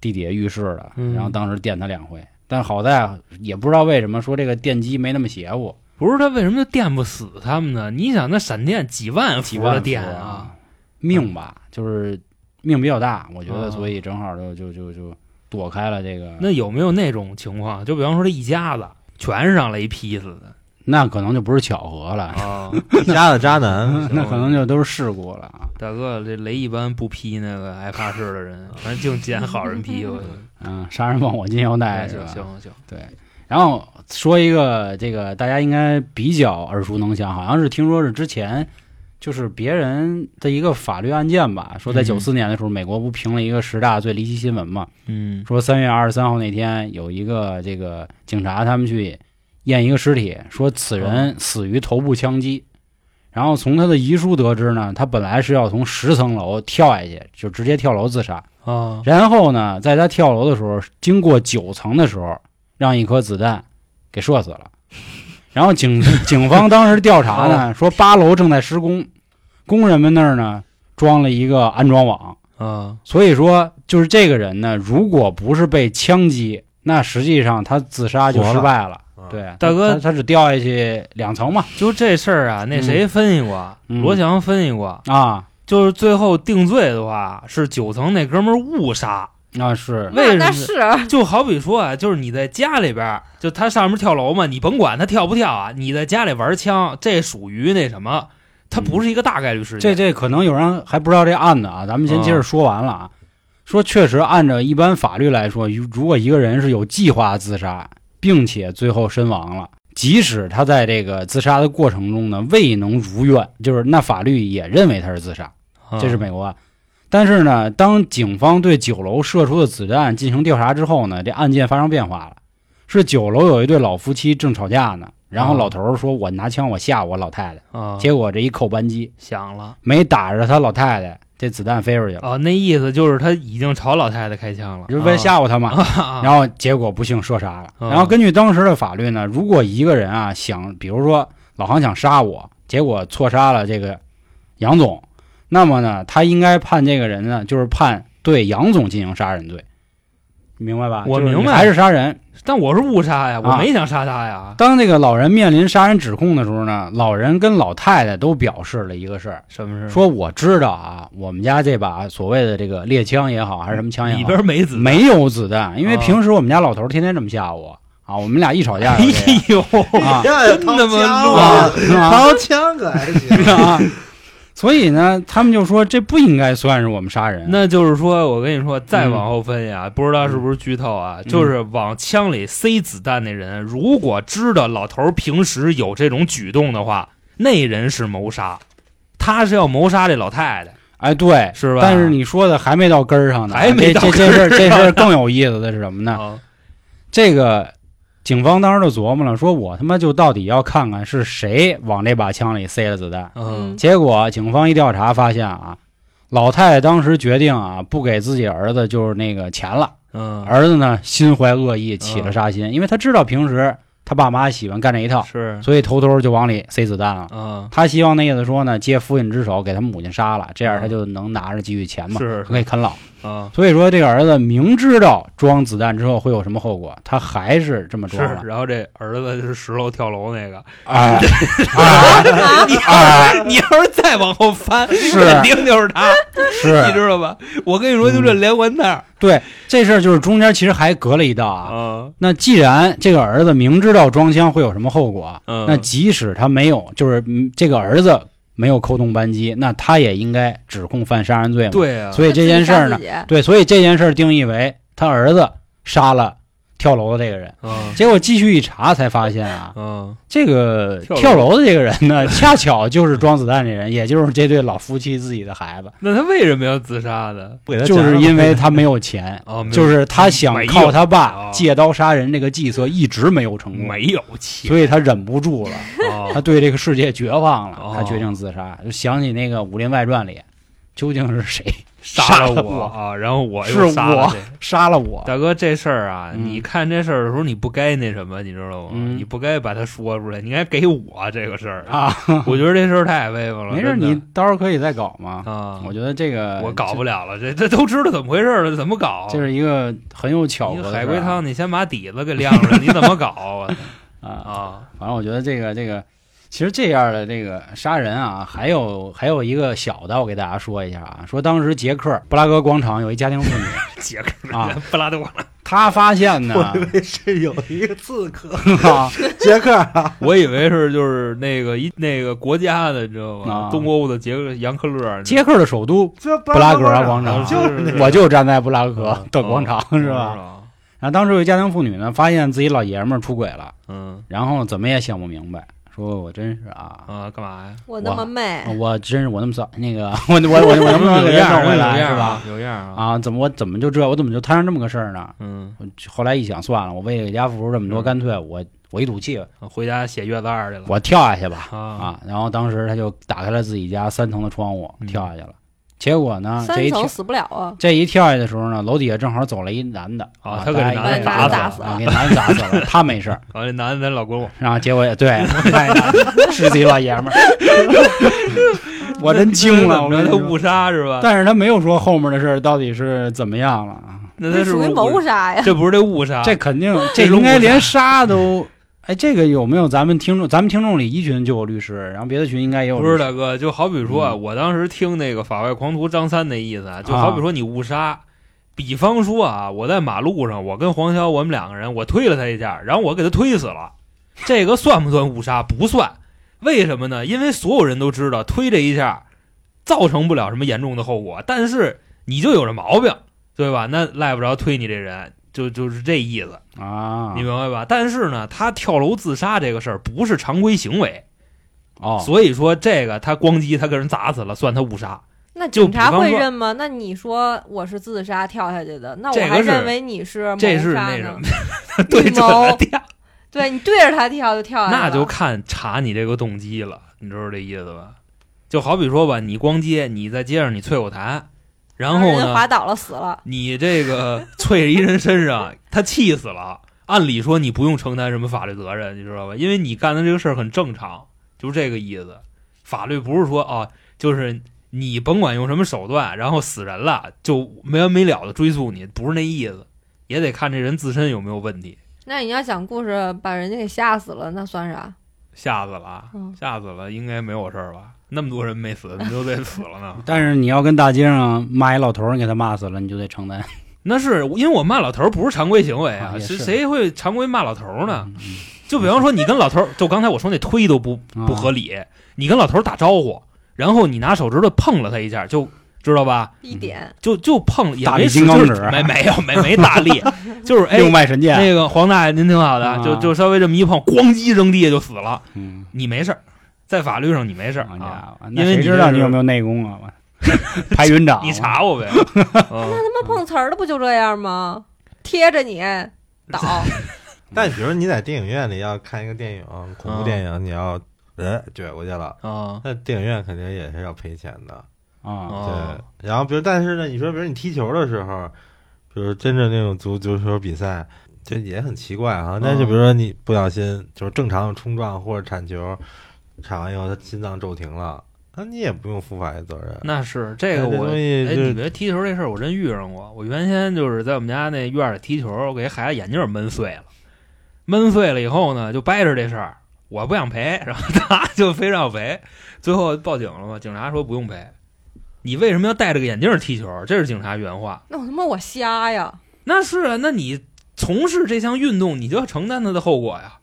[0.00, 2.22] 地底下浴室了，嗯然后当时电他两回。
[2.46, 7.90] 但好在也不知道为什么说这个电击没那么邪乎，不是他为什么就电不死他们呢？
[7.90, 10.54] 你想那闪电几万伏伏的电啊，
[11.00, 12.20] 命吧，就是
[12.60, 15.16] 命比较大，我觉得，啊所以正好就就就就
[15.48, 16.36] 躲开了这个。
[16.38, 17.82] 那有没有那种情况？
[17.84, 18.86] 就比方说这一家子
[19.18, 22.70] 全是让雷劈死的那可能就不是巧合了，啊！
[23.06, 25.68] 家的渣男， 那可能就都是事故了啊。
[25.78, 30.04] 大哥，这雷一般不劈那个爱发誓的人，反正净捡好人劈。
[30.04, 30.20] 我
[30.64, 32.26] 嗯，杀人放火金腰带是吧？
[32.26, 32.98] 行行行，对。
[33.48, 38.66] 然后说一个这个大家应该比较耳熟能详，好像是听说是之前
[39.20, 44.86] 就是别人的一个法律案件吧，说在嗯九四年的时候，美国不评了一个十大最离奇新闻嘛？
[45.06, 49.18] 嗯说三月二十三号那天有一个这个警察他们去
[49.64, 52.64] 验一个尸体，说此人死于头部枪击。
[53.30, 58.42] 然后从他的遗书得知呢，他本来是要从十层楼跳下去，就直接跳楼自杀。
[58.64, 62.40] 啊然后呢，在他跳楼的时候，经过九层的时候，
[62.78, 63.64] 让一颗子弹
[64.12, 64.70] 给射死了。
[65.52, 69.04] 然后警 警方当时调查呢，说八楼正在施工，
[69.66, 70.62] 工人们那儿呢
[70.94, 79.00] 装了一个安装网，啊所以说就是这个人呢，如果不是被枪击，那实际上他自杀就失败了。
[79.16, 81.64] 啊，对，大哥他他只掉下去两层嘛。
[81.76, 83.76] 就这事儿啊，那谁分析过？
[83.88, 89.28] 嗯罗翔分析过，啊，就是最后定罪的话是九层那哥们儿误杀。
[89.56, 98.26] 那是为那什么那是就好比说啊，就是你在家里边儿，就他上面跳楼嘛，你甭管他跳不跳啊，你在家里玩枪，这属于那什么，
[98.68, 99.96] 他不是一个大概率事这件。
[99.96, 103.10] 这这可能有人还不知道这案子啊，咱们先接着说完了啊。
[103.64, 107.88] 说确实，按照一般法律来说，如如果一个人是有计划自杀，
[108.24, 115.52] 并且最后身亡了，即使他在这个自杀的过程中呢未能如愿，就是那法律也认为他是自杀，
[115.90, 116.56] 啊这是美国案。
[117.10, 122.36] 但是呢，当警方对九楼射出的子弹进行调查之后呢，这案件发生变化了。
[122.86, 135.70] 是九楼有一对老夫妻正吵架呢，然后啊老头儿说：“我拿枪我吓我老太太。”啊，结果这一扣扳机，响了没打着他老太太，这子弹飞出去了，哦，那意思就是他已经朝老太太开枪了，就是为了吓唬他嘛。
[135.70, 136.20] 啊。
[136.22, 137.68] 然后结果不幸射杀了。
[137.78, 143.98] 啊然后根据当时的法律呢，如果一个人啊想，比如说老杭想杀我，结果错杀了这个
[144.58, 145.02] 杨总，
[145.48, 149.64] 那么呢，他应该判这个人呢，就是判对杨总进行杀人罪，
[150.58, 151.04] 你明白吧？
[151.06, 152.18] 我明白就是还是杀人。
[152.46, 154.54] 但我是误杀呀，我啊没想杀他呀。
[154.58, 159.88] 当这个老人面临杀人指控的时候呢，老人跟老太太都表示了一个事儿，什么事？
[159.88, 169.04] 说我知道啊，我们家这把所谓的这个猎枪也好，还是什么枪也好，里边没子弹，没有子弹，因为啊平时我们家老头儿天天这么吓我啊，我们俩一吵架 哎
[169.48, 169.60] 呦，
[170.02, 171.70] 啊真他妈
[172.10, 173.38] 掏枪可还行。
[173.54, 173.80] 啊，
[174.54, 177.46] 所以呢，他们就说这不应该算是我们杀人。
[177.48, 181.18] 那就是说，我跟你说，再往后分析啊，不知道是不是剧透啊？
[181.24, 188.58] 嗯就是往枪里塞子弹那人，如果知道老头儿平时有这种举动的话，那人是谋杀，
[189.18, 191.80] 他是要谋杀这老太太，哎，对，是吧？
[191.82, 196.12] 但是你说的还没到根儿上呢，还没到这这这事儿，这事儿更有意思的是什么呢？
[196.16, 196.38] 啊，
[197.10, 197.72] 这个
[198.24, 203.30] 警方当时就琢磨了，说我他妈就到底要看看是谁往这把枪里塞了子弹。
[203.34, 203.76] 嗯。
[203.76, 205.76] 结果警方一调查发现啊，
[206.30, 217.26] 老太太当时决定啊不给自己儿子就是那个钱了，嗯，儿子呢心怀恶意，起了杀心，因为他知道平时他爸妈喜欢干这一套，是，所以偷偷就往里塞子弹了。
[217.30, 222.42] 嗯，他希望那意思说呢，借父亲之手给他母亲杀了，这样他就能拿着继续钱嘛，是。
[222.44, 222.94] 可以啃老。
[223.24, 228.46] 啊，所以说，这个儿子明知道装子弹之后会有什么后果，他还是这么装了是。。
[228.46, 231.18] 然后这儿子是十楼跳楼那个，啊。
[231.76, 232.22] 啊。
[232.66, 236.12] 你要是 你要是再往后翻，肯定就是他，
[236.62, 236.84] 是。
[236.86, 237.36] 你，知道吧？
[237.64, 241.72] 我跟你说，就这连环套对这事儿就是中间其实还隔了一道啊。
[241.74, 245.64] 啊，那既然这个儿子明知道装枪会有什么后果，嗯。
[245.66, 248.20] 那即使他没有，就是嗯这个儿子
[248.54, 255.48] 没有扣动扳机，那他也应该指控犯杀人罪嘛。，对啊，所以这件事儿呢对，所以这件事儿定义为他儿子
[255.84, 256.36] 杀了
[256.76, 257.52] 跳楼的这个人。
[257.62, 261.58] 嗯结果继续一查才发现啊，嗯这个跳楼。
[261.58, 267.50] 的这个人呢， 恰巧就是装子弹这人，也就是这对老夫妻自己的孩子，那他为什么要自杀呢？
[267.64, 269.40] 不给他就是因为他没有钱。
[269.46, 275.76] 哦，有就是他想靠他爸哦借刀杀人这个计策一直没有成功，没有钱，所以他忍不住了，
[276.32, 277.92] 他哦对这个世界绝望了，哦。
[277.94, 278.76] 他决定自杀。
[278.84, 280.40] 就想起那个《武林外传》里，
[280.96, 281.64] 究竟是谁
[282.04, 285.24] 杀了了我啊，然后我又杀了杀了我？
[285.26, 288.90] 大哥，这事儿啊，嗯你看这事儿的时候，你不该那什么，你知道吗？
[288.92, 291.86] 嗯你不该把它说出来，你应该给我这个事儿。
[291.88, 292.14] 啊，
[292.46, 293.74] 我觉得这事儿太威风了。
[293.74, 295.42] 没事，你到时候可以再搞嘛。
[295.46, 299.26] 啊，我觉得这个我搞不了了，这这都知道怎么回事了，怎么搞？
[299.30, 303.28] 这是一个很有巧合海龟汤，你先把底子给亮出来，你怎么搞
[303.66, 303.74] 啊？
[304.20, 304.28] 啊。
[304.28, 306.04] 啊，反正我觉得这个这个，
[306.54, 313.64] 其实这样的这个杀人啊，还有还有一个小的，我给大家说一下啊，说当时捷克布拉格广场有一家庭妇女，
[314.00, 315.28] 杰克啊布拉多，
[315.64, 318.50] 他发现呢，我以为是有一个刺客。
[318.88, 323.52] 啊杰克啊，我以为是就是那个一那个国家的，你知道吗？
[323.52, 323.68] 啊。
[323.72, 326.06] 东欧的杰克杨克勒，杰克的首都，
[326.44, 327.44] 布拉格广场。
[327.44, 328.04] 就是那个。
[328.04, 330.36] 我就站在布拉格嗯的广场，是吧？
[330.36, 330.36] 吧？
[331.00, 334.22] 然后当时有一家庭妇女呢，发现自己老爷们儿出轨了，嗯。
[334.28, 337.04] 然后怎么也想不明白，说我真是啊。
[337.06, 337.76] 啊，干嘛呀？
[337.86, 342.42] 我那么美，我真是我那么骚，那个我我我我能不能给他有样儿弄回来有样儿是吧？？
[342.48, 343.04] 有样啊！
[343.04, 345.28] 啊，怎么我怎么就这我怎么就摊上这么个事儿呢？
[345.38, 345.74] 嗯，
[346.08, 350.84] 后来一想，算了，我为了给家付出这么多，嗯干脆我我一赌气，回家写月子二去了。
[350.88, 352.20] 我跳下去吧啊啊！
[352.26, 355.50] 然后当时他就打开了自己家三层的窗户，嗯跳下去了。
[356.04, 357.72] 结果呢，这一跳死不了啊！
[357.78, 363.40] 这一跳下去的时候呢，楼底下正好走了一男的啊他给男的砸打死了啊给男的砸死了， 他没事儿。
[363.54, 365.42] 完了，男的他老公公，然后结果也对，
[366.52, 367.32] 是自己老爷们儿，
[369.22, 371.20] 我真惊了，我说他误杀是吧？
[371.22, 374.20] 但是他没有说后面的事儿到底是怎么样了啊？
[374.36, 375.62] 那他是属于不是谋杀呀！
[375.64, 376.42] 这不是这误杀？
[376.44, 378.66] 这肯定，这应该连杀都。
[379.06, 380.48] 哎，这个有没有咱们听众？
[380.48, 382.98] 咱们听众里一群就有律师，然后别的群应该也有。
[382.98, 388.22] 不是大哥，就好比说啊，嗯我当时听那个法外狂徒张三那意思啊，就好比说你误杀，
[388.74, 393.92] 比方说啊，我在马路上，我跟黄潇我们两个人，我推了他一下，然后我给他推死了，
[394.46, 395.62] 这个算不算误杀？
[395.62, 396.12] 不算。
[396.60, 397.26] 为什么呢？
[397.26, 399.24] 因为所有人都知道推这一下
[399.84, 403.14] 造成不了什么严重的后果，但是你就有这毛病，
[403.54, 403.84] 对吧？
[403.84, 406.60] 那赖不着推你这人，就就是这意思。
[406.78, 407.86] 啊你，明白吧？
[407.88, 411.24] 但是呢，他跳楼自杀这个事儿不是常规行为，
[412.00, 415.22] 哦，所以说这个他咣叽他给人砸死了，算他误杀。
[415.54, 416.74] 那警察会认吗？
[416.76, 421.38] 那你说我是自杀跳下去的，那我还认为你是谋这是那什么，
[421.86, 423.00] 他对准了跳，
[423.52, 428.14] 对你对着他跳就跳下去，那就看查你这个动机了，你知道这意思吧？
[428.68, 431.42] 就好比说吧，你逛街，你在街上你啐口痰，
[431.96, 436.80] 然后呢人滑，倒了死了，你这个啐一人身上， 他气死了。
[437.06, 439.54] 按理说你不用承担什么法律责任，你知道吧？
[439.54, 441.26] 因为你干的这个事儿很正常，
[441.58, 442.38] 就是这个意思。
[442.82, 449.86] 法律不是说啊，就是你甭管用什么手段，然后死人了就没完没了的追诉你，不是那意思，
[450.28, 451.98] 也得看这人自身有没有问题。
[452.24, 455.12] 那你要讲故事把人家给吓死了，那算啥？
[455.52, 458.13] 吓死了，嗯吓死了，应该没有事儿吧？
[458.28, 460.14] 那么多人没死，你就得死了呢？
[460.26, 463.62] 但是你要跟大街上骂一老头，你给他骂死了，你就得承担。
[464.06, 468.24] 那是因为我骂老头不是常规行为啊，啊也是谁会常规骂老头呢？
[468.26, 468.34] 嗯？
[468.38, 468.54] 嗯
[468.86, 471.90] 就比方说，你跟老头，就刚才我说那推都不嗯不合理，
[472.34, 473.42] 你跟老头打招呼，
[473.74, 475.66] 然后你拿手指头碰了他一下，就
[476.02, 476.52] 知道吧？
[476.60, 480.22] 一点就就碰了，也没没没有没没大力，
[480.66, 481.56] 就是哎六脉神剑。
[481.58, 486.40] 那个黄大爷您挺好的，啊就就稍微这么一碰，咣叽扔地下就死了，嗯，你没事儿，
[486.94, 489.98] 在法律上你没事儿好啊，家伙，因为那谁知你这是道你有没有内功啊？
[490.02, 490.10] 我
[490.94, 492.08] 排云掌，你查我呗。
[492.34, 494.84] 那他妈碰瓷儿的不就这样吗？
[495.22, 495.82] 贴着你
[496.52, 496.60] 倒，
[497.54, 499.64] 但比如你在电影院里要看一个电影，
[499.98, 501.00] 恐怖电影，你要
[501.36, 504.74] 人撅过去了，啊那电影院肯定也是要赔钱的。
[505.22, 508.46] 啊，哦对，然后比如但是呢，你说比如你踢球的时候，
[509.14, 511.06] 比如真正那种足足球比赛，
[511.42, 512.58] 就也很奇怪啊。
[512.60, 515.98] 那就比如说你不小心就是正常的冲撞或者铲球，
[516.62, 518.22] 铲完以后他心脏骤停了，
[518.54, 519.98] 那你也不用负法律责任。
[520.02, 523.32] 那是这个我哎，你别踢球这事儿，我真遇上过。
[523.32, 527.04] 我原先就是在我们家那院儿里踢球，我给孩子眼镜儿闷碎了，
[527.84, 532.40] 闷碎了以后呢，就掰着这事儿，我不想赔，然后 他就非让我赔，
[532.80, 534.68] 最后报警了嘛，警察说不用赔。
[535.42, 537.04] 你为什么要戴着个眼镜儿踢球？
[537.06, 538.02] 这是警察原话。
[538.08, 539.40] 那我他妈我瞎呀！
[539.64, 540.64] 那是啊，那你
[540.96, 543.58] 从事这项运动，你就要承担它的后果呀。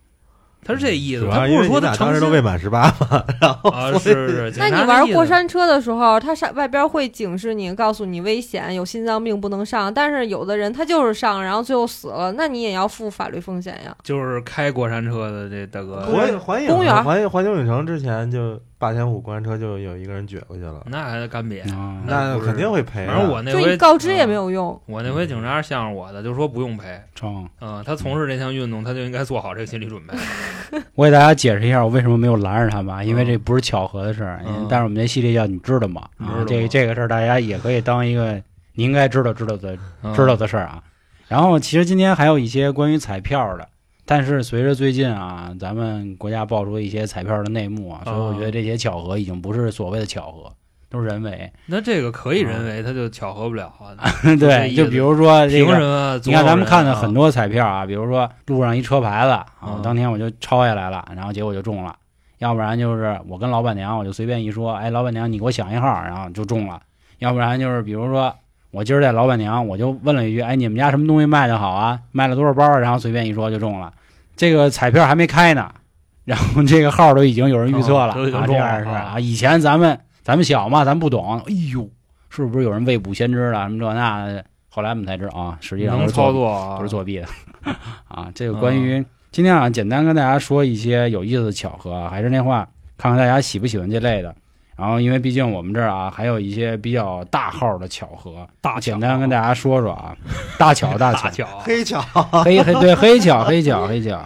[0.64, 4.54] 他是这意思，他不是说他当时都未满十八嘛， 然后啊，是是。
[4.58, 9.92] 那你玩过山车的时候，他上外边会警示你，告诉你危险，有心脏病不能上。
[9.94, 13.96] 但是有的人他就是上，然后最后死了，那你也要负法律风险呀。
[14.04, 21.62] 就是开过山车的这大哥，环环影公园环环球影城之前就霸天虎过山车就有一个人撅过去了，那还得干瘪。
[21.72, 23.14] 啊，那肯定会赔啊。
[23.14, 24.82] 反正我那回告知也没嗯有用。
[24.88, 27.00] 我那回警察向着我的，就说不用赔。
[27.14, 27.48] 成。
[27.62, 30.16] 嗯，他从事这项运动，他就应该做好这个心理准备。
[30.96, 34.42] 我给大家解释一下，我为什么没有拦着他吧，因为这不是巧合的事儿。
[34.48, 36.02] 嗯但是我们这系列叫你知道吗？
[36.48, 38.34] 这这个事儿大家也可以当一个
[38.74, 40.82] 你应该知道知道的嗯知道的事儿啊。
[41.28, 43.68] 然后其实今天还有一些关于彩票的，
[44.12, 50.52] 但是随着最近啊，咱们国家爆出一些彩票的内幕啊，所以我觉得这些巧合已经不是所谓的巧合，
[50.90, 51.50] 都是人为。
[51.68, 53.96] 那这个可以人为，他就巧合不了啊。
[54.38, 56.20] 对，就比如说这个？
[56.26, 61.94] 你看咱们看的很多，彩票啊，比如说路上一车牌子啊嗯，当天我就抄下来了，然后结果就中了；
[62.40, 66.78] 要不然就是我跟老板娘我就随便一说，哎，老板娘你给我想一号，然后就中了；
[67.20, 68.36] 要不然就是比如说
[68.72, 71.98] 我今儿带老板娘，我就问了一句，哎，你们家什么东西卖的好啊？
[72.12, 72.78] 卖了多少包啊？
[72.78, 73.94] 然后随便一说就中了。
[74.42, 75.72] 这个彩票还没开呢，
[76.26, 79.20] 然后这个号都已经有人预测了，啊，这样是啊。
[79.20, 81.88] 以前咱们咱们小嘛，咱不懂，哎呦，
[82.28, 84.44] 是不是有人未卜先知了什么这那的？
[84.68, 87.28] 后来我们才知道啊，实际上能是操作啊，不是作弊的
[88.08, 88.32] 啊。
[88.34, 92.68] 这个关于今天啊，简单跟大家说一些有意思的巧合啊，还是那话，
[92.98, 94.36] 看看大家喜不喜欢这类的。
[94.78, 100.16] 然后，因为毕竟我们这儿啊，还有一些比较大号的巧合，大简单跟大家说说啊，
[100.58, 102.02] 大 巧大巧大巧， 黑巧，
[102.44, 104.24] 黑黑对黑巧黑巧黑巧，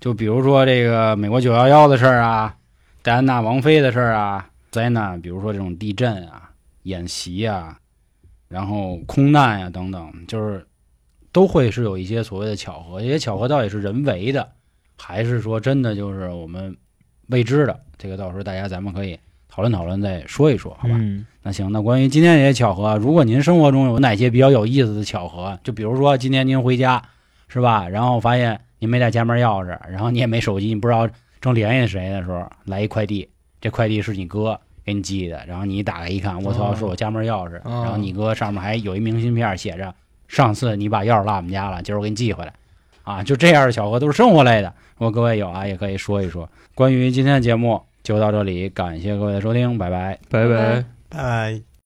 [0.00, 2.54] 就比如说这个美国九幺幺的事儿啊，
[3.02, 6.50] 戴安娜王妃的事儿啊，灾难，比如说这种地震啊、
[6.82, 7.78] 演习啊，
[8.48, 10.66] 然后空难呀、等等，就是
[11.32, 13.00] 都会是有一些所谓的巧合。
[13.00, 14.46] 这些巧合到底是人为的，
[14.98, 16.76] 还是说真的就是我们
[17.28, 17.80] 未知的？
[17.96, 19.18] 这个到时候大家咱们可以
[19.54, 20.96] 讨论讨论，再说一说，好吧？
[20.98, 21.24] 嗯。
[21.44, 27.00] 那行，那关于今天这些巧合，如果您生活中有哪些比较有意思的巧合，就比如说今天您回家
[27.46, 31.08] 是吧，然后发现您没带家门钥匙，然后你也没手机，你不知道
[31.40, 33.28] 正联系谁的时候，来一快递，
[33.60, 36.76] 这快递是你哥给你寄的，然后你一打开一看，我操，哦。
[36.76, 37.82] 是我家门钥匙，哦。
[37.84, 39.94] 然后你哥上面还有一明信片，写着
[40.26, 42.52] 上次你把钥匙落我们家了，今儿我给你寄回来，
[43.04, 46.50] 啊，就这样的巧合都是生活类的，如果各位有啊，也可以说一说。
[46.74, 50.16] 关于今天的节目就到这里，感谢各位的收听，拜拜。
[50.30, 51.73] 拜拜拜拜拜。